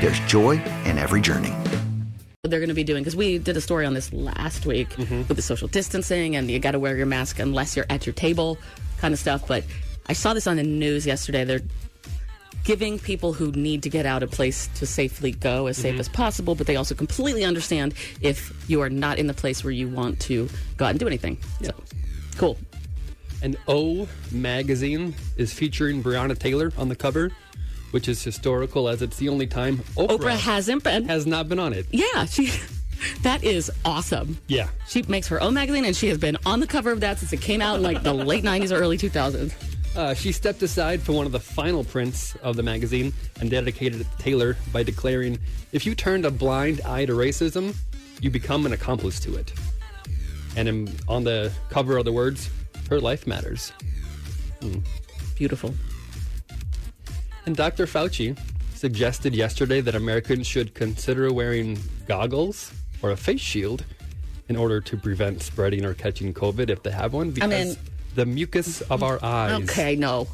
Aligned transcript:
there's 0.00 0.20
joy 0.20 0.52
in 0.84 0.98
every 0.98 1.20
journey. 1.20 1.52
they're 2.44 2.60
going 2.60 2.68
to 2.68 2.74
be 2.74 2.84
doing 2.84 3.02
because 3.02 3.16
we 3.16 3.36
did 3.38 3.56
a 3.56 3.60
story 3.60 3.84
on 3.84 3.94
this 3.94 4.12
last 4.12 4.64
week 4.64 4.88
mm-hmm. 4.90 5.18
with 5.28 5.36
the 5.36 5.42
social 5.42 5.68
distancing 5.68 6.36
and 6.36 6.50
you 6.50 6.58
got 6.58 6.70
to 6.70 6.78
wear 6.78 6.96
your 6.96 7.06
mask 7.06 7.38
unless 7.40 7.76
you're 7.76 7.84
at 7.90 8.06
your 8.06 8.14
table 8.14 8.56
kind 8.98 9.12
of 9.12 9.20
stuff 9.20 9.46
but 9.46 9.64
i 10.06 10.12
saw 10.12 10.32
this 10.32 10.46
on 10.46 10.56
the 10.56 10.62
news 10.62 11.06
yesterday. 11.06 11.44
They're 11.44 11.60
giving 12.64 12.98
people 12.98 13.32
who 13.32 13.50
need 13.52 13.82
to 13.82 13.90
get 13.90 14.06
out 14.06 14.22
a 14.22 14.26
place 14.26 14.68
to 14.76 14.86
safely 14.86 15.32
go 15.32 15.66
as 15.66 15.76
safe 15.76 15.92
mm-hmm. 15.92 16.00
as 16.00 16.08
possible 16.08 16.54
but 16.54 16.66
they 16.66 16.76
also 16.76 16.94
completely 16.94 17.44
understand 17.44 17.94
if 18.20 18.52
you 18.68 18.80
are 18.80 18.90
not 18.90 19.18
in 19.18 19.26
the 19.26 19.34
place 19.34 19.64
where 19.64 19.72
you 19.72 19.88
want 19.88 20.20
to 20.20 20.48
go 20.76 20.84
out 20.84 20.90
and 20.90 21.00
do 21.00 21.06
anything. 21.06 21.38
So 21.62 21.72
cool. 22.36 22.56
And 23.42 23.56
O 23.68 24.08
magazine 24.32 25.14
is 25.36 25.52
featuring 25.52 26.02
Breonna 26.02 26.36
Taylor 26.38 26.72
on 26.76 26.88
the 26.88 26.96
cover, 26.96 27.30
which 27.90 28.08
is 28.08 28.22
historical 28.22 28.88
as 28.88 29.02
it's 29.02 29.16
the 29.16 29.28
only 29.28 29.46
time 29.46 29.78
Oprah, 29.96 30.18
oprah 30.18 30.36
hasn't 30.38 30.84
been 30.84 31.06
has 31.08 31.26
not 31.26 31.48
been 31.48 31.58
on 31.58 31.72
it. 31.72 31.86
yeah 31.90 32.24
she 32.26 32.50
that 33.22 33.42
is 33.44 33.70
awesome 33.84 34.38
Yeah. 34.48 34.68
she 34.88 35.02
makes 35.02 35.28
her 35.28 35.40
own 35.40 35.54
magazine 35.54 35.84
and 35.84 35.94
she 35.96 36.08
has 36.08 36.18
been 36.18 36.36
on 36.44 36.60
the 36.60 36.66
cover 36.66 36.90
of 36.92 37.00
that 37.00 37.18
since 37.18 37.32
it 37.32 37.40
came 37.40 37.60
out 37.62 37.76
in 37.76 37.82
like 37.82 38.02
the 38.02 38.12
late 38.32 38.44
90s 38.44 38.70
or 38.72 38.76
early 38.80 38.98
2000s 38.98 39.52
Uh, 39.96 40.14
she 40.14 40.30
stepped 40.32 40.62
aside 40.62 41.00
for 41.02 41.12
one 41.12 41.26
of 41.26 41.32
the 41.32 41.40
final 41.40 41.82
prints 41.82 42.36
of 42.42 42.54
the 42.56 42.62
magazine 42.62 43.12
and 43.40 43.50
dedicated 43.50 44.00
it 44.00 44.06
to 44.16 44.18
Taylor 44.22 44.56
by 44.72 44.82
declaring, 44.84 45.38
If 45.72 45.86
you 45.86 45.94
turned 45.96 46.24
a 46.24 46.30
blind 46.30 46.80
eye 46.84 47.06
to 47.06 47.14
racism, 47.14 47.74
you 48.20 48.30
become 48.30 48.64
an 48.66 48.72
accomplice 48.72 49.18
to 49.20 49.34
it. 49.36 49.52
And 50.56 50.68
in, 50.68 50.88
on 51.08 51.24
the 51.24 51.50
cover 51.70 51.96
are 51.98 52.04
the 52.04 52.12
words, 52.12 52.48
Her 52.90 53.00
life 53.00 53.26
matters. 53.26 53.72
beautiful 55.36 55.74
And 57.48 57.56
Dr. 57.56 57.86
Fauci 57.86 58.38
suggested 58.74 59.34
yesterday 59.34 59.80
that 59.80 59.94
Americans 59.94 60.46
should 60.46 60.74
consider 60.74 61.32
wearing 61.32 61.78
goggles 62.06 62.70
or 63.00 63.12
a 63.12 63.16
face 63.16 63.40
shield 63.40 63.86
in 64.50 64.56
order 64.56 64.82
to 64.82 64.98
prevent 64.98 65.40
spreading 65.40 65.82
or 65.86 65.94
catching 65.94 66.34
COVID 66.34 66.68
if 66.68 66.82
they 66.82 66.90
have 66.90 67.14
one 67.14 67.30
because 67.30 67.48
mean- 67.48 67.76
the 68.16 68.26
mucus 68.26 68.82
of 68.82 69.02
our 69.02 69.18
eyes. 69.24 69.62
Okay, 69.62 69.96
no. 69.96 70.28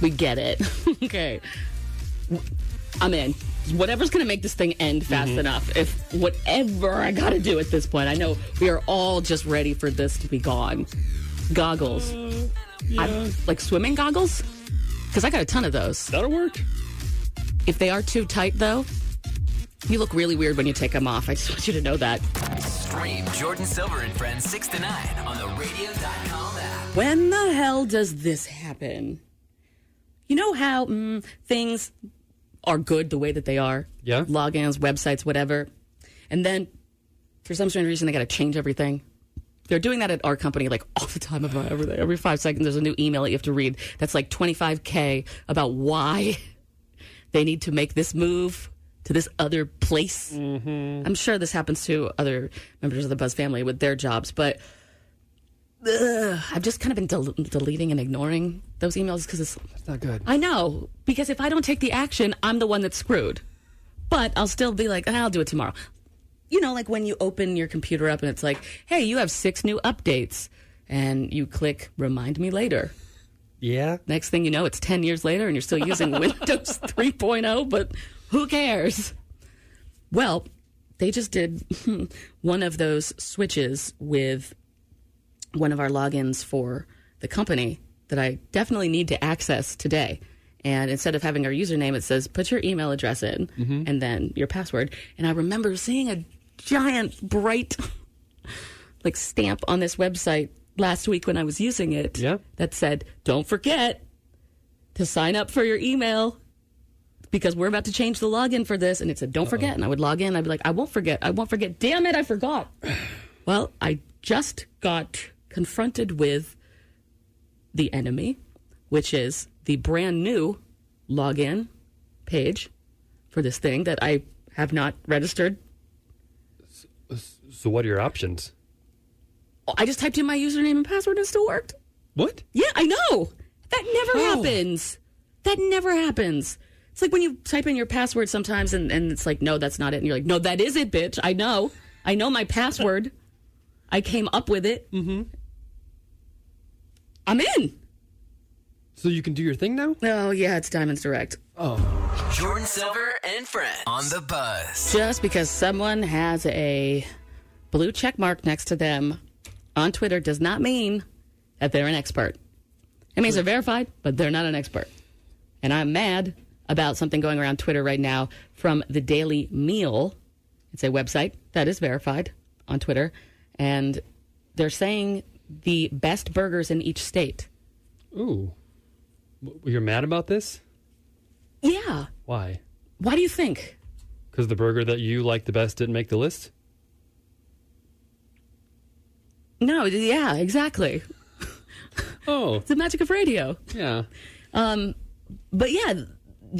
We 0.00 0.10
get 0.10 0.38
it. 0.38 0.62
okay. 1.02 1.40
I'm 3.00 3.12
in. 3.12 3.32
Whatever's 3.72 4.10
going 4.10 4.24
to 4.24 4.28
make 4.28 4.42
this 4.42 4.54
thing 4.54 4.74
end 4.74 5.04
fast 5.04 5.30
Mm-hmm. 5.30 5.40
enough. 5.40 5.76
If 5.76 6.14
whatever 6.14 6.92
I 6.94 7.10
got 7.10 7.30
to 7.30 7.40
do 7.40 7.58
at 7.58 7.72
this 7.72 7.88
point, 7.88 8.08
I 8.08 8.14
know 8.14 8.36
we 8.60 8.70
are 8.70 8.82
all 8.86 9.20
just 9.20 9.46
ready 9.46 9.74
for 9.74 9.90
this 9.90 10.16
to 10.18 10.28
be 10.28 10.38
gone. 10.38 10.86
Goggles. 11.52 12.14
I- 12.96 13.32
like 13.48 13.58
swimming 13.60 13.96
goggles? 13.96 14.44
Because 15.16 15.24
I 15.24 15.30
got 15.30 15.40
a 15.40 15.46
ton 15.46 15.64
of 15.64 15.72
those. 15.72 16.08
That'll 16.08 16.30
work. 16.30 16.60
If 17.66 17.78
they 17.78 17.88
are 17.88 18.02
too 18.02 18.26
tight, 18.26 18.52
though, 18.58 18.84
you 19.88 19.98
look 19.98 20.12
really 20.12 20.36
weird 20.36 20.58
when 20.58 20.66
you 20.66 20.74
take 20.74 20.92
them 20.92 21.08
off. 21.08 21.30
I 21.30 21.34
just 21.36 21.48
want 21.52 21.66
you 21.66 21.72
to 21.72 21.80
know 21.80 21.96
that. 21.96 22.20
Stream 22.60 23.24
Jordan 23.32 23.64
Silver 23.64 24.00
and 24.00 24.12
Friends 24.12 24.44
6 24.44 24.68
to 24.68 24.78
9 24.78 24.90
on 25.26 25.38
the 25.38 25.46
radio.com 25.58 26.58
app. 26.58 26.94
When 26.96 27.30
the 27.30 27.54
hell 27.54 27.86
does 27.86 28.24
this 28.24 28.44
happen? 28.44 29.18
You 30.28 30.36
know 30.36 30.52
how 30.52 30.84
mm, 30.84 31.24
things 31.46 31.92
are 32.64 32.76
good 32.76 33.08
the 33.08 33.16
way 33.16 33.32
that 33.32 33.46
they 33.46 33.56
are? 33.56 33.88
Yeah. 34.02 34.24
Logins, 34.24 34.76
websites, 34.76 35.24
whatever. 35.24 35.66
And 36.28 36.44
then 36.44 36.66
for 37.44 37.54
some 37.54 37.70
strange 37.70 37.86
reason, 37.86 38.04
they 38.04 38.12
got 38.12 38.18
to 38.18 38.26
change 38.26 38.58
everything. 38.58 39.00
They're 39.68 39.78
doing 39.78 39.98
that 40.00 40.10
at 40.10 40.20
our 40.24 40.36
company 40.36 40.68
like 40.68 40.82
all 41.00 41.06
the 41.08 41.18
time 41.18 41.44
about 41.44 41.70
everything. 41.72 41.98
Every 41.98 42.16
five 42.16 42.40
seconds, 42.40 42.64
there's 42.64 42.76
a 42.76 42.80
new 42.80 42.94
email 42.98 43.22
that 43.22 43.30
you 43.30 43.34
have 43.34 43.42
to 43.42 43.52
read 43.52 43.76
that's 43.98 44.14
like 44.14 44.30
25K 44.30 45.26
about 45.48 45.72
why 45.74 46.36
they 47.32 47.44
need 47.44 47.62
to 47.62 47.72
make 47.72 47.94
this 47.94 48.14
move 48.14 48.70
to 49.04 49.12
this 49.12 49.28
other 49.38 49.64
place. 49.66 50.32
I'm 50.32 51.14
sure 51.14 51.38
this 51.38 51.52
happens 51.52 51.84
to 51.86 52.10
other 52.18 52.50
members 52.82 53.04
of 53.04 53.10
the 53.10 53.16
Buzz 53.16 53.34
family 53.34 53.62
with 53.62 53.78
their 53.78 53.94
jobs, 53.94 54.32
but 54.32 54.58
ugh, 55.86 56.38
I've 56.52 56.62
just 56.62 56.80
kind 56.80 56.90
of 56.92 56.96
been 56.96 57.06
del- 57.06 57.22
deleting 57.22 57.90
and 57.90 58.00
ignoring 58.00 58.62
those 58.80 58.96
emails 58.96 59.24
because 59.24 59.40
it's. 59.40 59.56
It's 59.76 59.86
not 59.86 60.00
good. 60.00 60.22
I 60.26 60.36
know 60.36 60.88
because 61.04 61.30
if 61.30 61.40
I 61.40 61.48
don't 61.48 61.64
take 61.64 61.80
the 61.80 61.92
action, 61.92 62.34
I'm 62.42 62.58
the 62.58 62.66
one 62.66 62.80
that's 62.80 62.96
screwed. 62.96 63.40
But 64.08 64.32
I'll 64.36 64.46
still 64.48 64.72
be 64.72 64.86
like, 64.88 65.04
"Ah, 65.08 65.22
I'll 65.22 65.30
do 65.30 65.40
it 65.40 65.46
tomorrow. 65.48 65.72
You 66.48 66.60
know, 66.60 66.74
like 66.74 66.88
when 66.88 67.06
you 67.06 67.16
open 67.20 67.56
your 67.56 67.68
computer 67.68 68.08
up 68.08 68.20
and 68.20 68.30
it's 68.30 68.42
like, 68.42 68.62
hey, 68.86 69.02
you 69.02 69.18
have 69.18 69.30
six 69.30 69.64
new 69.64 69.80
updates, 69.84 70.48
and 70.88 71.32
you 71.32 71.46
click 71.46 71.90
remind 71.98 72.38
me 72.38 72.50
later. 72.50 72.92
Yeah. 73.58 73.98
Next 74.06 74.30
thing 74.30 74.44
you 74.44 74.50
know, 74.50 74.64
it's 74.64 74.80
10 74.80 75.02
years 75.02 75.24
later 75.24 75.46
and 75.46 75.54
you're 75.54 75.62
still 75.62 75.78
using 75.78 76.10
Windows 76.18 76.78
3.0, 76.78 77.68
but 77.68 77.92
who 78.28 78.46
cares? 78.46 79.14
Well, 80.12 80.46
they 80.98 81.10
just 81.10 81.32
did 81.32 81.64
one 82.42 82.62
of 82.62 82.78
those 82.78 83.12
switches 83.18 83.94
with 83.98 84.54
one 85.54 85.72
of 85.72 85.80
our 85.80 85.88
logins 85.88 86.44
for 86.44 86.86
the 87.20 87.28
company 87.28 87.80
that 88.08 88.18
I 88.18 88.38
definitely 88.52 88.88
need 88.88 89.08
to 89.08 89.24
access 89.24 89.74
today. 89.74 90.20
And 90.64 90.90
instead 90.90 91.14
of 91.14 91.22
having 91.22 91.46
our 91.46 91.52
username, 91.52 91.94
it 91.94 92.02
says 92.02 92.28
put 92.28 92.50
your 92.50 92.60
email 92.62 92.90
address 92.90 93.22
in 93.22 93.48
mm-hmm. 93.58 93.84
and 93.86 94.02
then 94.02 94.32
your 94.36 94.46
password. 94.46 94.94
And 95.16 95.26
I 95.26 95.30
remember 95.30 95.76
seeing 95.76 96.10
a 96.10 96.24
giant, 96.58 97.20
bright, 97.22 97.76
like 99.04 99.16
stamp 99.16 99.60
on 99.68 99.80
this 99.80 99.96
website 99.96 100.50
last 100.78 101.08
week 101.08 101.26
when 101.26 101.36
I 101.36 101.44
was 101.44 101.60
using 101.60 101.92
it 101.92 102.18
Yeah. 102.18 102.38
that 102.56 102.74
said, 102.74 103.04
don't 103.24 103.46
forget 103.46 104.04
to 104.94 105.06
sign 105.06 105.36
up 105.36 105.50
for 105.50 105.62
your 105.64 105.78
email 105.78 106.38
because 107.30 107.56
we're 107.56 107.66
about 107.66 107.84
to 107.86 107.92
change 107.92 108.18
the 108.18 108.26
login 108.28 108.66
for 108.66 108.76
this. 108.78 109.00
And 109.00 109.10
it 109.10 109.18
said, 109.18 109.32
don't 109.32 109.48
forget. 109.48 109.74
And 109.74 109.84
I 109.84 109.88
would 109.88 110.00
log 110.00 110.20
in. 110.20 110.36
I'd 110.36 110.44
be 110.44 110.50
like, 110.50 110.62
I 110.64 110.70
won't 110.70 110.90
forget. 110.90 111.18
I 111.22 111.30
won't 111.30 111.50
forget. 111.50 111.78
Damn 111.78 112.06
it, 112.06 112.14
I 112.14 112.22
forgot. 112.22 112.70
well, 113.46 113.72
I 113.80 113.98
just 114.22 114.66
got 114.80 115.30
confronted 115.48 116.18
with 116.18 116.56
the 117.74 117.92
enemy, 117.92 118.38
which 118.88 119.12
is 119.12 119.48
the 119.64 119.76
brand 119.76 120.22
new 120.22 120.58
login 121.10 121.68
page 122.24 122.70
for 123.28 123.42
this 123.42 123.58
thing 123.58 123.84
that 123.84 123.98
I 124.02 124.22
have 124.54 124.72
not 124.72 124.94
registered. 125.06 125.58
So 127.50 127.70
what 127.70 127.84
are 127.84 127.88
your 127.88 128.00
options? 128.00 128.52
I 129.76 129.86
just 129.86 129.98
typed 129.98 130.18
in 130.18 130.26
my 130.26 130.36
username 130.38 130.76
and 130.76 130.84
password 130.84 131.16
and 131.16 131.24
it 131.24 131.28
still 131.28 131.46
worked. 131.46 131.74
What? 132.14 132.42
Yeah, 132.52 132.70
I 132.74 132.84
know. 132.84 133.30
That 133.70 133.84
never 133.92 134.18
How? 134.18 134.36
happens. 134.36 134.98
That 135.42 135.58
never 135.58 135.92
happens. 135.94 136.58
It's 136.92 137.02
like 137.02 137.12
when 137.12 137.22
you 137.22 137.34
type 137.44 137.66
in 137.66 137.76
your 137.76 137.86
password 137.86 138.28
sometimes 138.28 138.72
and, 138.72 138.90
and 138.90 139.12
it's 139.12 139.26
like, 139.26 139.42
no, 139.42 139.58
that's 139.58 139.78
not 139.78 139.92
it. 139.92 139.98
And 139.98 140.06
you're 140.06 140.16
like, 140.16 140.24
no, 140.24 140.38
that 140.38 140.60
is 140.60 140.76
it, 140.76 140.90
bitch. 140.90 141.18
I 141.22 141.32
know. 141.32 141.70
I 142.04 142.14
know 142.14 142.30
my 142.30 142.44
password. 142.44 143.10
I 143.90 144.00
came 144.00 144.28
up 144.32 144.48
with 144.48 144.64
it. 144.64 144.90
Mm-hmm. 144.92 145.22
I'm 147.26 147.40
in. 147.40 147.78
So 148.94 149.08
you 149.08 149.20
can 149.20 149.34
do 149.34 149.42
your 149.42 149.54
thing 149.54 149.76
now? 149.76 149.94
Oh, 150.02 150.30
yeah, 150.30 150.56
it's 150.56 150.70
Diamonds 150.70 151.02
Direct. 151.02 151.36
Jordan 152.32 152.66
Silver 152.66 153.14
and 153.24 153.46
friends 153.46 153.78
on 153.86 154.04
the 154.08 154.20
buzz. 154.20 154.92
Just 154.92 155.22
because 155.22 155.48
someone 155.48 156.02
has 156.02 156.44
a 156.46 157.06
blue 157.70 157.92
check 157.92 158.18
mark 158.18 158.44
next 158.44 158.66
to 158.66 158.76
them 158.76 159.20
on 159.74 159.92
Twitter 159.92 160.20
does 160.20 160.40
not 160.40 160.60
mean 160.60 161.04
that 161.60 161.72
they're 161.72 161.86
an 161.86 161.94
expert. 161.94 162.36
It 163.16 163.22
means 163.22 163.34
they're 163.36 163.44
verified, 163.44 163.86
but 164.02 164.16
they're 164.16 164.30
not 164.30 164.44
an 164.46 164.54
expert. 164.54 164.88
And 165.62 165.72
I'm 165.72 165.92
mad 165.92 166.34
about 166.68 166.96
something 166.96 167.20
going 167.20 167.38
around 167.38 167.58
Twitter 167.58 167.82
right 167.82 168.00
now 168.00 168.28
from 168.52 168.84
the 168.90 169.00
Daily 169.00 169.48
Meal. 169.50 170.14
It's 170.72 170.84
a 170.84 170.88
website 170.88 171.32
that 171.52 171.68
is 171.68 171.78
verified 171.78 172.32
on 172.68 172.80
Twitter. 172.80 173.12
And 173.58 174.00
they're 174.56 174.68
saying 174.70 175.22
the 175.62 175.88
best 175.92 176.32
burgers 176.34 176.70
in 176.70 176.82
each 176.82 177.02
state. 177.02 177.48
Ooh. 178.14 178.52
W- 179.42 179.60
You're 179.64 179.80
mad 179.80 180.04
about 180.04 180.26
this? 180.26 180.60
Yeah. 181.62 182.06
Why? 182.24 182.60
Why 182.98 183.14
do 183.14 183.20
you 183.20 183.28
think? 183.28 183.78
Because 184.30 184.48
the 184.48 184.56
burger 184.56 184.84
that 184.84 184.98
you 185.00 185.22
like 185.22 185.44
the 185.44 185.52
best 185.52 185.76
didn't 185.78 185.92
make 185.94 186.08
the 186.08 186.16
list? 186.16 186.50
No, 189.60 189.84
yeah, 189.84 190.34
exactly. 190.36 191.02
Oh, 192.28 192.58
the 192.58 192.74
magic 192.76 193.00
of 193.00 193.08
radio. 193.08 193.56
yeah. 193.72 194.02
Um, 194.52 194.94
but 195.52 195.70
yeah, 195.70 195.94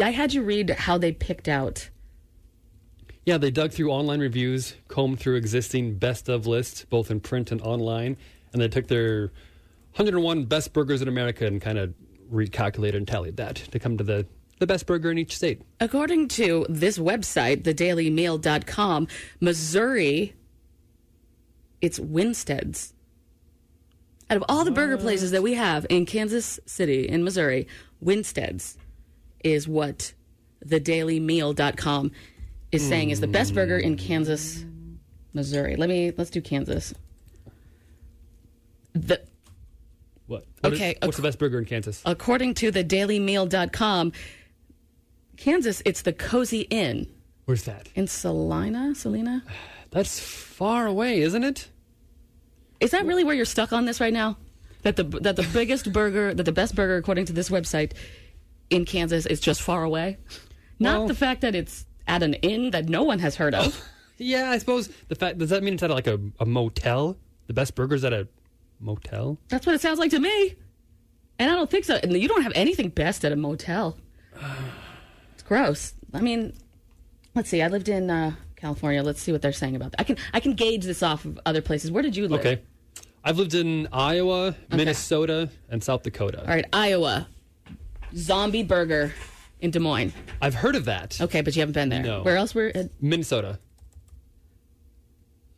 I 0.00 0.10
had 0.12 0.32
you 0.32 0.42
read 0.42 0.70
how 0.70 0.96
they 0.96 1.10
picked 1.12 1.48
out. 1.48 1.90
Yeah, 3.24 3.36
they 3.36 3.50
dug 3.50 3.72
through 3.72 3.90
online 3.90 4.20
reviews, 4.20 4.76
combed 4.86 5.18
through 5.18 5.34
existing 5.34 5.98
best 5.98 6.28
of 6.28 6.46
lists, 6.46 6.84
both 6.84 7.10
in 7.10 7.18
print 7.20 7.50
and 7.50 7.60
online, 7.60 8.16
and 8.52 8.62
they 8.62 8.68
took 8.68 8.86
their 8.86 9.32
101 9.96 10.44
best 10.44 10.72
burgers 10.72 11.02
in 11.02 11.08
America 11.08 11.44
and 11.46 11.60
kind 11.60 11.78
of 11.78 11.92
recalculated 12.32 12.94
and 12.96 13.08
tallied 13.08 13.36
that 13.38 13.56
to 13.56 13.78
come 13.80 13.98
to 13.98 14.04
the, 14.04 14.24
the 14.58 14.66
best 14.66 14.86
burger 14.86 15.10
in 15.10 15.18
each 15.18 15.36
state. 15.36 15.62
According 15.80 16.28
to 16.28 16.64
this 16.68 16.98
website, 16.98 17.62
thedailymeal.com, 17.62 19.08
Missouri, 19.40 20.34
it's 21.80 21.98
Winstead's. 21.98 22.92
Out 24.28 24.36
of 24.38 24.44
all 24.48 24.64
the 24.64 24.70
burger 24.72 24.96
places 24.96 25.30
that 25.30 25.42
we 25.42 25.54
have 25.54 25.86
in 25.88 26.04
Kansas 26.06 26.58
City, 26.66 27.08
in 27.08 27.22
Missouri, 27.22 27.68
Winstead's 28.00 28.76
is 29.44 29.68
what 29.68 30.14
thedailymeal.com 30.66 32.10
is 32.72 32.86
saying 32.88 33.10
is 33.10 33.20
the 33.20 33.28
best 33.28 33.54
burger 33.54 33.78
in 33.78 33.96
Kansas, 33.96 34.64
Missouri. 35.32 35.76
Let 35.76 35.88
me, 35.88 36.12
let's 36.16 36.30
do 36.30 36.40
Kansas. 36.40 36.92
The, 38.94 39.20
What? 40.26 40.44
What 40.60 40.72
is- 40.72 40.78
Okay, 40.80 40.96
what's 41.02 41.16
the 41.18 41.22
best 41.22 41.38
burger 41.38 41.58
in 41.58 41.64
Kansas? 41.66 42.02
according 42.04 42.54
to 42.54 42.72
thedailymeal.com, 42.72 44.12
Kansas, 45.36 45.82
it's 45.84 46.02
the 46.02 46.12
Cozy 46.12 46.62
Inn 46.62 47.06
Where's 47.44 47.64
that? 47.64 47.88
in 47.94 48.06
Salina. 48.06 48.94
Salina, 48.94 49.42
That's 49.90 50.18
far 50.20 50.86
away, 50.86 51.20
isn't 51.20 51.44
it? 51.44 51.68
is 52.78 52.90
that 52.90 53.06
really 53.06 53.24
where 53.24 53.34
you're 53.34 53.46
stuck 53.46 53.72
on 53.72 53.86
this 53.86 54.00
right 54.00 54.12
now? 54.12 54.36
That 54.82 54.96
the 54.96 55.04
that 55.04 55.36
the 55.36 55.48
biggest 55.52 55.92
burger, 55.92 56.34
that 56.34 56.42
the 56.44 56.52
best 56.52 56.74
burger, 56.74 56.96
according 56.96 57.24
to 57.26 57.32
this 57.32 57.48
website, 57.48 57.92
in 58.70 58.84
Kansas 58.84 59.24
is 59.26 59.40
just 59.40 59.62
far 59.62 59.82
away. 59.82 60.18
Not 60.78 60.98
Well- 60.98 61.08
the 61.08 61.14
fact 61.14 61.40
that 61.40 61.54
it's 61.54 61.86
at 62.06 62.22
an 62.22 62.34
inn 62.34 62.70
that 62.72 62.88
no 62.88 63.02
one 63.02 63.18
has 63.20 63.36
heard 63.36 63.54
of. 63.54 63.82
Yeah, 64.18 64.48
I 64.50 64.56
suppose 64.56 64.88
the 65.08 65.14
fact 65.14 65.36
does 65.36 65.50
that 65.50 65.62
mean 65.62 65.74
it's 65.74 65.82
at 65.82 65.90
like 65.90 66.06
a, 66.06 66.18
a 66.40 66.46
motel? 66.46 67.18
The 67.48 67.52
best 67.52 67.74
burgers 67.74 68.02
at 68.02 68.14
a 68.14 68.26
motel? 68.80 69.36
That's 69.48 69.66
what 69.66 69.74
it 69.74 69.82
sounds 69.82 69.98
like 69.98 70.10
to 70.12 70.18
me. 70.18 70.54
And 71.38 71.50
I 71.50 71.54
don't 71.54 71.70
think 71.70 71.84
so. 71.84 71.96
And 72.02 72.10
you 72.14 72.26
don't 72.26 72.40
have 72.40 72.52
anything 72.54 72.88
best 72.88 73.26
at 73.26 73.32
a 73.32 73.36
motel. 73.36 73.98
Gross. 75.46 75.94
I 76.12 76.20
mean, 76.20 76.52
let's 77.34 77.48
see. 77.48 77.62
I 77.62 77.68
lived 77.68 77.88
in 77.88 78.10
uh, 78.10 78.32
California. 78.56 79.02
Let's 79.02 79.20
see 79.20 79.32
what 79.32 79.42
they're 79.42 79.52
saying 79.52 79.76
about 79.76 79.92
that. 79.92 80.00
I 80.00 80.04
can 80.04 80.16
I 80.32 80.40
can 80.40 80.54
gauge 80.54 80.84
this 80.84 81.02
off 81.02 81.24
of 81.24 81.38
other 81.46 81.62
places. 81.62 81.90
Where 81.90 82.02
did 82.02 82.16
you 82.16 82.28
live? 82.28 82.40
Okay. 82.40 82.62
I've 83.22 83.38
lived 83.38 83.54
in 83.54 83.88
Iowa, 83.92 84.54
Minnesota, 84.70 85.50
and 85.68 85.82
South 85.82 86.04
Dakota. 86.04 86.42
All 86.42 86.46
right, 86.46 86.66
Iowa. 86.72 87.26
Zombie 88.14 88.62
Burger 88.62 89.12
in 89.60 89.72
Des 89.72 89.80
Moines. 89.80 90.12
I've 90.40 90.54
heard 90.54 90.76
of 90.76 90.84
that. 90.84 91.20
Okay, 91.20 91.40
but 91.40 91.56
you 91.56 91.60
haven't 91.60 91.72
been 91.72 91.88
there. 91.88 92.02
No. 92.02 92.22
Where 92.22 92.36
else 92.36 92.54
were 92.54 92.70
at 92.72 92.90
Minnesota. 93.02 93.58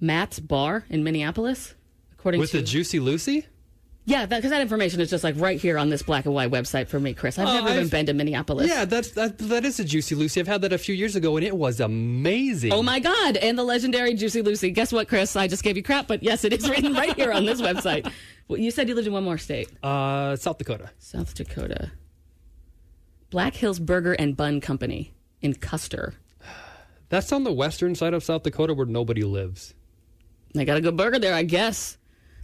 Matt's 0.00 0.40
Bar 0.40 0.84
in 0.88 1.04
Minneapolis? 1.04 1.74
According 2.12 2.38
to 2.38 2.42
With 2.42 2.50
to 2.52 2.58
the 2.58 2.62
Juicy 2.62 3.00
Lucy? 3.00 3.46
Yeah, 4.08 4.24
because 4.24 4.50
that, 4.50 4.62
information 4.62 5.00
is 5.00 5.10
just 5.10 5.22
like 5.22 5.34
right 5.38 5.60
here 5.60 5.76
on 5.76 5.90
this 5.90 6.02
black 6.02 6.24
and 6.24 6.32
white 6.34 6.50
website 6.50 6.88
for 6.88 6.98
me, 6.98 7.12
Chris. 7.12 7.38
I've 7.38 7.46
Oh, 7.46 7.52
never 7.52 7.68
even 7.68 7.80
I've- 7.82 7.90
been 7.90 8.06
to 8.06 8.14
Minneapolis. 8.14 8.66
Yeah, 8.68 8.84
that's 8.86 9.10
that 9.10 9.36
that 9.38 9.64
is 9.66 9.78
a 9.78 9.84
Juicy 9.84 10.14
Lucy. 10.14 10.40
I've 10.40 10.46
had 10.48 10.62
that 10.62 10.72
a 10.72 10.78
few 10.78 10.94
years 10.94 11.14
ago 11.14 11.36
and 11.36 11.44
it 11.46 11.56
was 11.56 11.78
amazing. 11.78 12.72
Oh 12.72 12.82
my 12.82 12.98
God! 13.00 13.36
And 13.36 13.58
the 13.58 13.64
legendary 13.64 14.14
Juicy 14.14 14.40
Lucy. 14.42 14.70
Guess 14.70 14.92
what, 14.92 15.08
Chris? 15.08 15.36
I 15.36 15.46
just 15.46 15.62
gave 15.62 15.76
you 15.76 15.82
crap, 15.82 16.06
but 16.08 16.22
yes, 16.22 16.44
it 16.44 16.52
is 16.54 16.68
written 16.68 16.94
right 16.94 17.14
here 17.14 17.32
on 17.32 17.44
this 17.46 17.60
website. 17.60 18.10
Well, 18.48 18.58
you 18.58 18.70
said 18.70 18.88
you 18.88 18.94
lived 18.94 19.06
in 19.06 19.12
one 19.12 19.24
more 19.24 19.36
state, 19.36 19.68
Uh 19.82 20.34
South 20.36 20.56
Dakota. 20.56 20.88
South 20.98 21.34
Dakota. 21.34 21.90
Black 23.28 23.54
Hills 23.54 23.78
Burger 23.78 24.14
and 24.14 24.34
Bun 24.38 24.62
Company 24.62 25.12
in 25.42 25.52
Custer. 25.52 26.14
That's 27.10 27.30
on 27.30 27.44
the 27.44 27.52
western 27.52 27.94
side 27.94 28.14
of 28.14 28.24
South 28.24 28.44
Dakota 28.44 28.72
where 28.72 28.86
nobody 28.86 29.22
lives. 29.22 29.74
They 30.54 30.64
got 30.64 30.78
a 30.78 30.80
good 30.80 30.96
burger 30.96 31.18
there, 31.18 31.34
I 31.34 31.42
guess. 31.42 31.98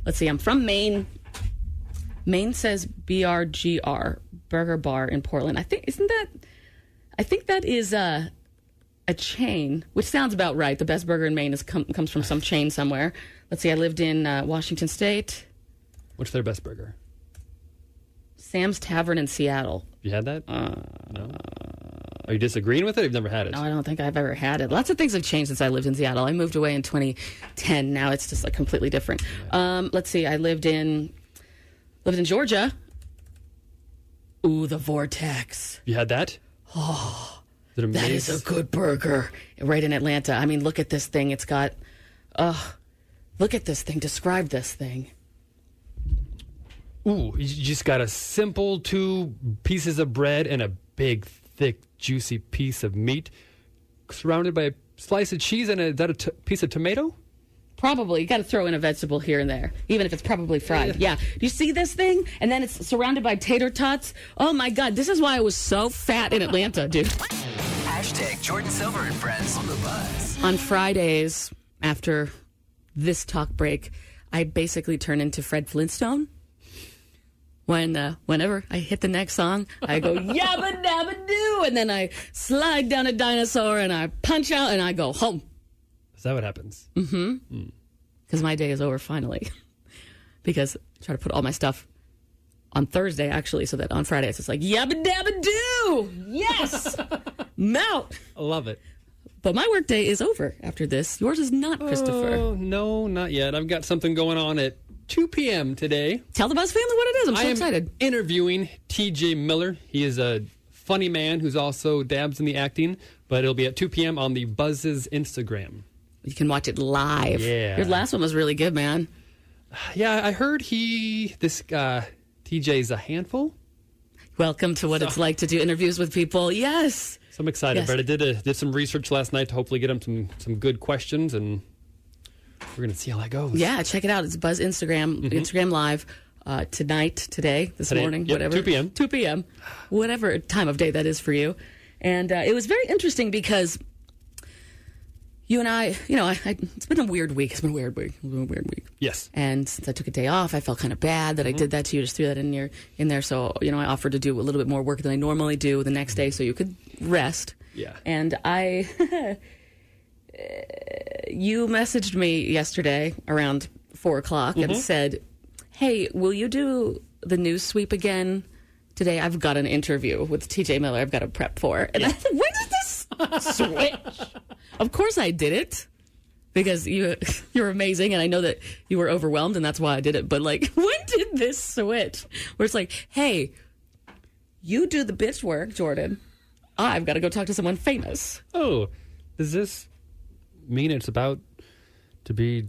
Let's 0.04 0.18
see. 0.18 0.26
I'm 0.26 0.36
from 0.36 0.66
Maine. 0.66 1.06
Maine 2.26 2.52
says 2.52 2.86
BRGR 2.86 4.18
Burger 4.48 4.76
Bar 4.76 5.08
in 5.08 5.22
Portland. 5.22 5.58
I 5.58 5.62
think 5.62 5.84
isn't 5.86 6.06
that? 6.06 6.26
I 7.18 7.22
think 7.22 7.46
that 7.46 7.64
is 7.64 7.94
uh, 7.94 8.28
a 9.06 9.14
chain, 9.14 9.84
which 9.92 10.06
sounds 10.06 10.34
about 10.34 10.56
right. 10.56 10.78
The 10.78 10.84
best 10.84 11.06
burger 11.06 11.26
in 11.26 11.34
Maine 11.34 11.52
is 11.52 11.62
com- 11.62 11.84
comes 11.86 12.10
from 12.10 12.22
some 12.22 12.40
chain 12.40 12.70
somewhere. 12.70 13.12
Let's 13.50 13.62
see. 13.62 13.70
I 13.70 13.74
lived 13.74 14.00
in 14.00 14.26
uh, 14.26 14.44
Washington 14.44 14.88
State. 14.88 15.46
What's 16.16 16.30
their 16.30 16.42
best 16.42 16.62
burger? 16.62 16.94
Sam's 18.36 18.78
Tavern 18.78 19.18
in 19.18 19.26
Seattle. 19.26 19.84
You 20.02 20.10
had 20.12 20.24
that? 20.26 20.46
no. 20.48 21.30
Are 22.26 22.32
you 22.32 22.38
disagreeing 22.38 22.84
with 22.86 22.96
it? 22.96 23.04
I've 23.04 23.12
never 23.12 23.28
had 23.28 23.46
it. 23.46 23.52
No, 23.52 23.60
I 23.62 23.68
don't 23.68 23.82
think 23.84 24.00
I've 24.00 24.16
ever 24.16 24.32
had 24.32 24.62
it. 24.62 24.70
Lots 24.70 24.88
of 24.88 24.96
things 24.96 25.12
have 25.12 25.22
changed 25.22 25.48
since 25.48 25.60
I 25.60 25.68
lived 25.68 25.86
in 25.86 25.94
Seattle. 25.94 26.24
I 26.24 26.32
moved 26.32 26.56
away 26.56 26.74
in 26.74 26.80
2010. 26.82 27.92
Now 27.92 28.12
it's 28.12 28.28
just 28.30 28.44
like 28.44 28.54
completely 28.54 28.88
different. 28.88 29.22
Um, 29.50 29.90
let's 29.92 30.08
see. 30.08 30.26
I 30.26 30.36
lived 30.36 30.64
in 30.64 31.12
lived 32.04 32.18
in 32.18 32.24
Georgia. 32.24 32.72
Ooh, 34.46 34.66
the 34.66 34.78
Vortex. 34.78 35.80
You 35.84 35.94
had 35.94 36.08
that? 36.08 36.38
Oh, 36.76 37.42
is 37.76 38.26
That 38.26 38.40
a 38.42 38.44
good 38.44 38.70
burger. 38.70 39.30
Right 39.60 39.82
in 39.82 39.92
Atlanta. 39.92 40.34
I 40.34 40.46
mean, 40.46 40.62
look 40.62 40.78
at 40.78 40.90
this 40.90 41.06
thing. 41.06 41.30
It's 41.30 41.44
got. 41.44 41.72
Uh, 42.36 42.72
look 43.38 43.54
at 43.54 43.64
this 43.64 43.82
thing. 43.82 43.98
Describe 43.98 44.48
this 44.48 44.74
thing. 44.74 45.10
Ooh, 47.06 47.34
you 47.36 47.46
just 47.46 47.84
got 47.84 48.00
a 48.00 48.08
simple 48.08 48.80
two 48.80 49.34
pieces 49.62 49.98
of 49.98 50.12
bread 50.12 50.46
and 50.46 50.62
a 50.62 50.68
big, 50.96 51.26
thick, 51.26 51.80
juicy 51.98 52.38
piece 52.38 52.82
of 52.82 52.96
meat, 52.96 53.30
surrounded 54.10 54.54
by 54.54 54.62
a 54.62 54.72
slice 54.96 55.32
of 55.32 55.38
cheese 55.40 55.68
and 55.68 55.80
a, 55.80 55.84
is 55.84 55.96
that 55.96 56.10
a 56.10 56.14
t- 56.14 56.30
piece 56.46 56.62
of 56.62 56.70
tomato. 56.70 57.14
Probably. 57.76 58.22
You 58.22 58.26
got 58.26 58.38
to 58.38 58.44
throw 58.44 58.66
in 58.66 58.74
a 58.74 58.78
vegetable 58.78 59.20
here 59.20 59.40
and 59.40 59.50
there, 59.50 59.72
even 59.88 60.06
if 60.06 60.12
it's 60.12 60.22
probably 60.22 60.58
fried. 60.58 60.96
Yeah. 60.96 61.16
Do 61.16 61.38
you 61.40 61.48
see 61.48 61.72
this 61.72 61.94
thing? 61.94 62.26
And 62.40 62.50
then 62.50 62.62
it's 62.62 62.86
surrounded 62.86 63.22
by 63.22 63.36
tater 63.36 63.70
tots. 63.70 64.14
Oh 64.38 64.52
my 64.52 64.70
God. 64.70 64.96
This 64.96 65.08
is 65.08 65.20
why 65.20 65.36
I 65.36 65.40
was 65.40 65.56
so 65.56 65.88
fat 65.88 66.32
in 66.32 66.42
Atlanta, 66.42 66.88
dude. 66.88 67.06
Hashtag 67.06 68.40
Jordan 68.42 68.70
Silver 68.70 69.00
and 69.00 69.14
friends 69.14 69.56
on 69.56 69.66
the 69.66 69.74
buzz. 69.76 70.42
On 70.42 70.56
Fridays, 70.56 71.52
after 71.82 72.30
this 72.96 73.24
talk 73.24 73.50
break, 73.50 73.90
I 74.32 74.44
basically 74.44 74.98
turn 74.98 75.20
into 75.20 75.42
Fred 75.42 75.68
Flintstone. 75.68 76.28
When 77.66 77.96
uh, 77.96 78.16
whenever 78.26 78.62
I 78.70 78.78
hit 78.78 79.00
the 79.00 79.08
next 79.08 79.34
song, 79.34 79.66
I 79.82 79.98
go 79.98 80.14
yabba 80.16 80.84
dabba 80.84 81.26
doo, 81.26 81.62
and 81.64 81.74
then 81.74 81.90
I 81.90 82.10
slide 82.32 82.90
down 82.90 83.06
a 83.06 83.12
dinosaur 83.12 83.78
and 83.78 83.90
I 83.90 84.08
punch 84.20 84.52
out 84.52 84.70
and 84.70 84.82
I 84.82 84.92
go 84.92 85.14
home 85.14 85.42
Is 86.24 86.26
that 86.26 86.32
what 86.36 86.42
happens? 86.42 86.88
Mm-hmm. 86.96 87.64
Because 88.24 88.42
my 88.42 88.54
day 88.54 88.70
is 88.70 88.80
over 88.80 88.98
finally. 88.98 89.50
because 90.42 90.74
I 90.74 91.04
try 91.04 91.14
to 91.14 91.20
put 91.20 91.32
all 91.32 91.42
my 91.42 91.50
stuff 91.50 91.86
on 92.72 92.86
Thursday 92.86 93.28
actually, 93.28 93.66
so 93.66 93.76
that 93.76 93.92
on 93.92 94.04
Friday 94.04 94.28
it's 94.28 94.38
just 94.38 94.48
like 94.48 94.62
yabba 94.62 95.04
dabba 95.04 95.42
do. 95.42 96.10
yes, 96.28 96.96
mount. 97.58 98.18
I 98.34 98.40
love 98.40 98.68
it. 98.68 98.80
But 99.42 99.54
my 99.54 99.68
workday 99.70 100.06
is 100.06 100.22
over 100.22 100.54
after 100.62 100.86
this. 100.86 101.20
Yours 101.20 101.38
is 101.38 101.52
not, 101.52 101.78
Christopher. 101.78 102.30
Oh, 102.30 102.54
no, 102.54 103.06
not 103.06 103.30
yet. 103.30 103.54
I've 103.54 103.66
got 103.66 103.84
something 103.84 104.14
going 104.14 104.38
on 104.38 104.58
at 104.58 104.78
2 105.08 105.28
p.m. 105.28 105.74
today. 105.74 106.22
Tell 106.32 106.48
the 106.48 106.54
Buzz 106.54 106.72
family 106.72 106.96
what 106.96 107.08
it 107.08 107.16
is. 107.18 107.28
I'm 107.28 107.36
so 107.36 107.42
I 107.42 107.44
am 107.44 107.50
excited. 107.50 107.90
interviewing 108.00 108.70
TJ 108.88 109.36
Miller. 109.36 109.76
He 109.88 110.04
is 110.04 110.18
a 110.18 110.46
funny 110.70 111.10
man 111.10 111.40
who's 111.40 111.54
also 111.54 112.02
dabs 112.02 112.40
in 112.40 112.46
the 112.46 112.56
acting. 112.56 112.96
But 113.28 113.44
it'll 113.44 113.52
be 113.52 113.66
at 113.66 113.76
2 113.76 113.90
p.m. 113.90 114.18
on 114.18 114.32
the 114.32 114.46
Buzz's 114.46 115.06
Instagram. 115.12 115.82
You 116.24 116.34
can 116.34 116.48
watch 116.48 116.68
it 116.68 116.78
live. 116.78 117.40
Yeah. 117.40 117.76
Your 117.76 117.86
last 117.86 118.12
one 118.12 118.22
was 118.22 118.34
really 118.34 118.54
good, 118.54 118.74
man. 118.74 119.08
Yeah, 119.94 120.24
I 120.24 120.32
heard 120.32 120.62
he 120.62 121.34
this 121.40 121.62
uh, 121.72 122.02
TJ's 122.44 122.90
a 122.90 122.96
handful. 122.96 123.52
Welcome 124.38 124.74
to 124.76 124.88
what 124.88 125.02
it's 125.02 125.16
like 125.18 125.36
to 125.38 125.46
do 125.46 125.60
interviews 125.60 125.98
with 125.98 126.12
people. 126.12 126.50
Yes. 126.50 127.18
So 127.30 127.40
I'm 127.42 127.48
excited. 127.48 127.80
Yes. 127.80 127.88
But 127.88 127.98
I 127.98 128.02
did 128.02 128.22
a, 128.22 128.34
did 128.34 128.56
some 128.56 128.72
research 128.72 129.10
last 129.10 129.32
night 129.32 129.48
to 129.48 129.54
hopefully 129.54 129.80
get 129.80 129.90
him 129.90 130.00
some 130.00 130.28
some 130.38 130.56
good 130.56 130.80
questions, 130.80 131.34
and 131.34 131.60
we're 132.76 132.84
gonna 132.84 132.94
see 132.94 133.10
how 133.10 133.18
that 133.18 133.30
goes. 133.30 133.54
Yeah, 133.54 133.82
check 133.82 134.04
it 134.04 134.10
out. 134.10 134.24
It's 134.24 134.36
Buzz 134.36 134.60
Instagram, 134.60 135.30
Instagram 135.30 135.70
Live 135.70 136.06
uh, 136.46 136.64
tonight, 136.70 137.16
today, 137.16 137.72
this 137.76 137.88
Today. 137.90 138.00
morning, 138.00 138.26
Yep, 138.26 138.34
whatever. 138.34 138.56
2 138.56 138.62
p.m.. 138.62 138.90
2 138.90 139.08
p.m., 139.08 139.44
whatever 139.90 140.38
time 140.38 140.68
of 140.68 140.76
day 140.76 140.90
that 140.90 141.06
is 141.06 141.20
for 141.20 141.32
you. 141.32 141.56
And 142.00 142.30
uh, 142.32 142.42
it 142.44 142.54
was 142.54 142.66
very 142.66 142.86
interesting 142.86 143.30
because 143.30 143.78
you 145.46 145.60
and 145.60 145.68
I, 145.68 145.96
you 146.08 146.16
know, 146.16 146.24
I, 146.24 146.38
I, 146.44 146.56
it's 146.76 146.86
been 146.86 147.00
a 147.00 147.04
weird 147.04 147.32
week. 147.32 147.52
It's 147.52 147.60
been 147.60 147.70
a 147.70 147.74
weird 147.74 147.96
week. 147.96 148.12
It's 148.12 148.22
been 148.22 148.42
a 148.42 148.46
weird 148.46 148.66
week. 148.74 148.86
Yes. 148.98 149.28
And 149.34 149.68
since 149.68 149.86
I 149.88 149.92
took 149.92 150.08
a 150.08 150.10
day 150.10 150.26
off, 150.26 150.54
I 150.54 150.60
felt 150.60 150.78
kind 150.78 150.92
of 150.92 151.00
bad 151.00 151.36
that 151.36 151.46
I 151.46 151.50
mm-hmm. 151.50 151.58
did 151.58 151.70
that 151.72 151.84
to 151.86 151.96
you. 151.96 152.02
Just 152.02 152.16
threw 152.16 152.26
that 152.26 152.38
in 152.38 152.52
your 152.52 152.70
in 152.96 153.08
there. 153.08 153.20
So 153.20 153.54
you 153.60 153.70
know, 153.70 153.78
I 153.78 153.84
offered 153.84 154.12
to 154.12 154.18
do 154.18 154.40
a 154.40 154.42
little 154.42 154.60
bit 154.60 154.68
more 154.68 154.82
work 154.82 155.02
than 155.02 155.12
I 155.12 155.16
normally 155.16 155.56
do 155.56 155.82
the 155.82 155.90
next 155.90 156.14
day, 156.14 156.30
so 156.30 156.42
you 156.42 156.54
could 156.54 156.74
rest. 157.00 157.54
Yeah. 157.74 157.94
And 158.06 158.38
I, 158.44 158.88
you 161.28 161.66
messaged 161.66 162.14
me 162.14 162.46
yesterday 162.50 163.14
around 163.28 163.68
four 163.94 164.18
o'clock 164.18 164.56
and 164.56 164.72
mm-hmm. 164.72 164.80
said, 164.80 165.22
"Hey, 165.72 166.08
will 166.14 166.32
you 166.32 166.48
do 166.48 167.02
the 167.20 167.36
news 167.36 167.62
sweep 167.62 167.92
again 167.92 168.44
today? 168.94 169.20
I've 169.20 169.40
got 169.40 169.58
an 169.58 169.66
interview 169.66 170.24
with 170.24 170.48
T.J. 170.48 170.78
Miller. 170.78 171.00
I've 171.00 171.10
got 171.10 171.18
to 171.18 171.28
prep 171.28 171.58
for." 171.58 171.90
And 171.92 172.02
I 172.02 172.12
said, 172.12 172.32
"When 172.32 172.40
did 172.40 172.70
this 172.70 173.56
switch?" 173.56 174.30
Of 174.80 174.92
course, 174.92 175.18
I 175.18 175.30
did 175.30 175.52
it 175.52 175.86
because 176.52 176.86
you 176.86 177.16
you're 177.52 177.70
amazing, 177.70 178.14
and 178.14 178.22
I 178.22 178.26
know 178.26 178.40
that 178.40 178.58
you 178.88 178.98
were 178.98 179.10
overwhelmed, 179.10 179.56
and 179.56 179.64
that's 179.64 179.80
why 179.80 179.94
I 179.96 180.00
did 180.00 180.16
it. 180.16 180.28
But 180.28 180.42
like, 180.42 180.72
when 180.74 181.06
did 181.06 181.28
this 181.34 181.62
switch? 181.62 182.24
Where 182.56 182.64
it's 182.64 182.74
like, 182.74 183.06
"Hey, 183.08 183.52
you 184.62 184.86
do 184.86 185.04
the 185.04 185.12
bitch 185.12 185.42
work, 185.42 185.74
Jordan." 185.74 186.20
I've 186.76 187.04
got 187.04 187.12
to 187.12 187.20
go 187.20 187.28
talk 187.28 187.46
to 187.46 187.54
someone 187.54 187.76
famous. 187.76 188.42
Oh, 188.52 188.88
does 189.38 189.52
this 189.52 189.86
mean 190.66 190.90
it's 190.90 191.08
about 191.08 191.38
to 192.24 192.34
be 192.34 192.68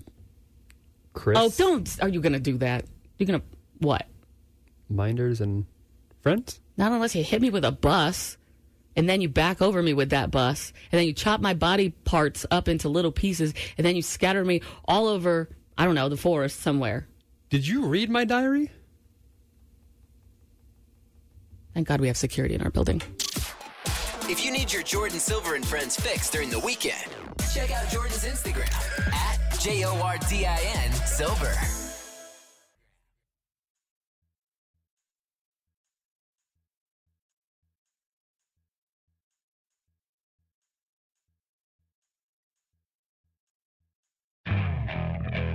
Chris? 1.14 1.38
Oh, 1.40 1.50
don't. 1.50 1.98
Are 2.02 2.10
you 2.10 2.22
going 2.22 2.34
to 2.34 2.40
do 2.40 2.58
that? 2.60 2.86
You're 3.18 3.28
going 3.28 3.40
to 3.40 3.46
what? 3.80 4.06
Minders 4.90 5.42
and 5.42 5.66
friends. 6.22 6.60
Not 6.78 6.92
unless 6.92 7.16
you 7.16 7.24
hit 7.24 7.42
me 7.42 7.50
with 7.50 7.66
a 7.66 7.72
bus 7.72 8.38
and 8.96 9.10
then 9.10 9.22
you 9.22 9.30
back 9.30 9.62
over 9.62 9.82
me 9.82 9.94
with 9.94 10.10
that 10.12 10.32
bus 10.32 10.74
and 10.92 11.00
then 11.00 11.08
you 11.08 11.14
chop 11.14 11.42
my 11.42 11.54
body 11.54 11.90
parts 11.90 12.46
up 12.52 12.68
into 12.68 12.90
little 12.90 13.12
pieces 13.12 13.54
and 13.78 13.86
then 13.86 13.96
you 13.96 14.02
scatter 14.02 14.44
me 14.44 14.62
all 14.86 15.08
over, 15.08 15.50
I 15.78 15.86
don't 15.86 15.96
know, 15.96 16.10
the 16.10 16.18
forest 16.18 16.62
somewhere. 16.62 17.08
Did 17.50 17.68
you 17.68 17.86
read 17.86 18.10
my 18.10 18.25
diary? 18.25 18.72
Thank 21.74 21.88
God 21.88 22.00
we 22.00 22.08
have 22.08 22.18
security 22.18 22.56
in 22.56 22.62
our 22.62 22.72
building. 22.72 23.02
If 24.28 24.44
you 24.44 24.52
need 24.52 24.74
your 24.74 24.82
Jordan 24.82 25.20
Silver 25.20 25.56
and 25.56 25.66
Friends 25.66 25.96
fix 25.96 26.30
during 26.30 26.50
the 26.50 26.60
weekend, 26.60 27.06
check 27.54 27.72
out 27.72 27.90
Jordan's 27.90 28.24
Instagram 28.24 29.14
at 29.14 29.60
J 29.60 29.84
O 29.84 30.00
R 30.02 30.18
D 30.30 30.46
I 30.46 30.60
N 30.84 30.92
Silver. 30.94 31.85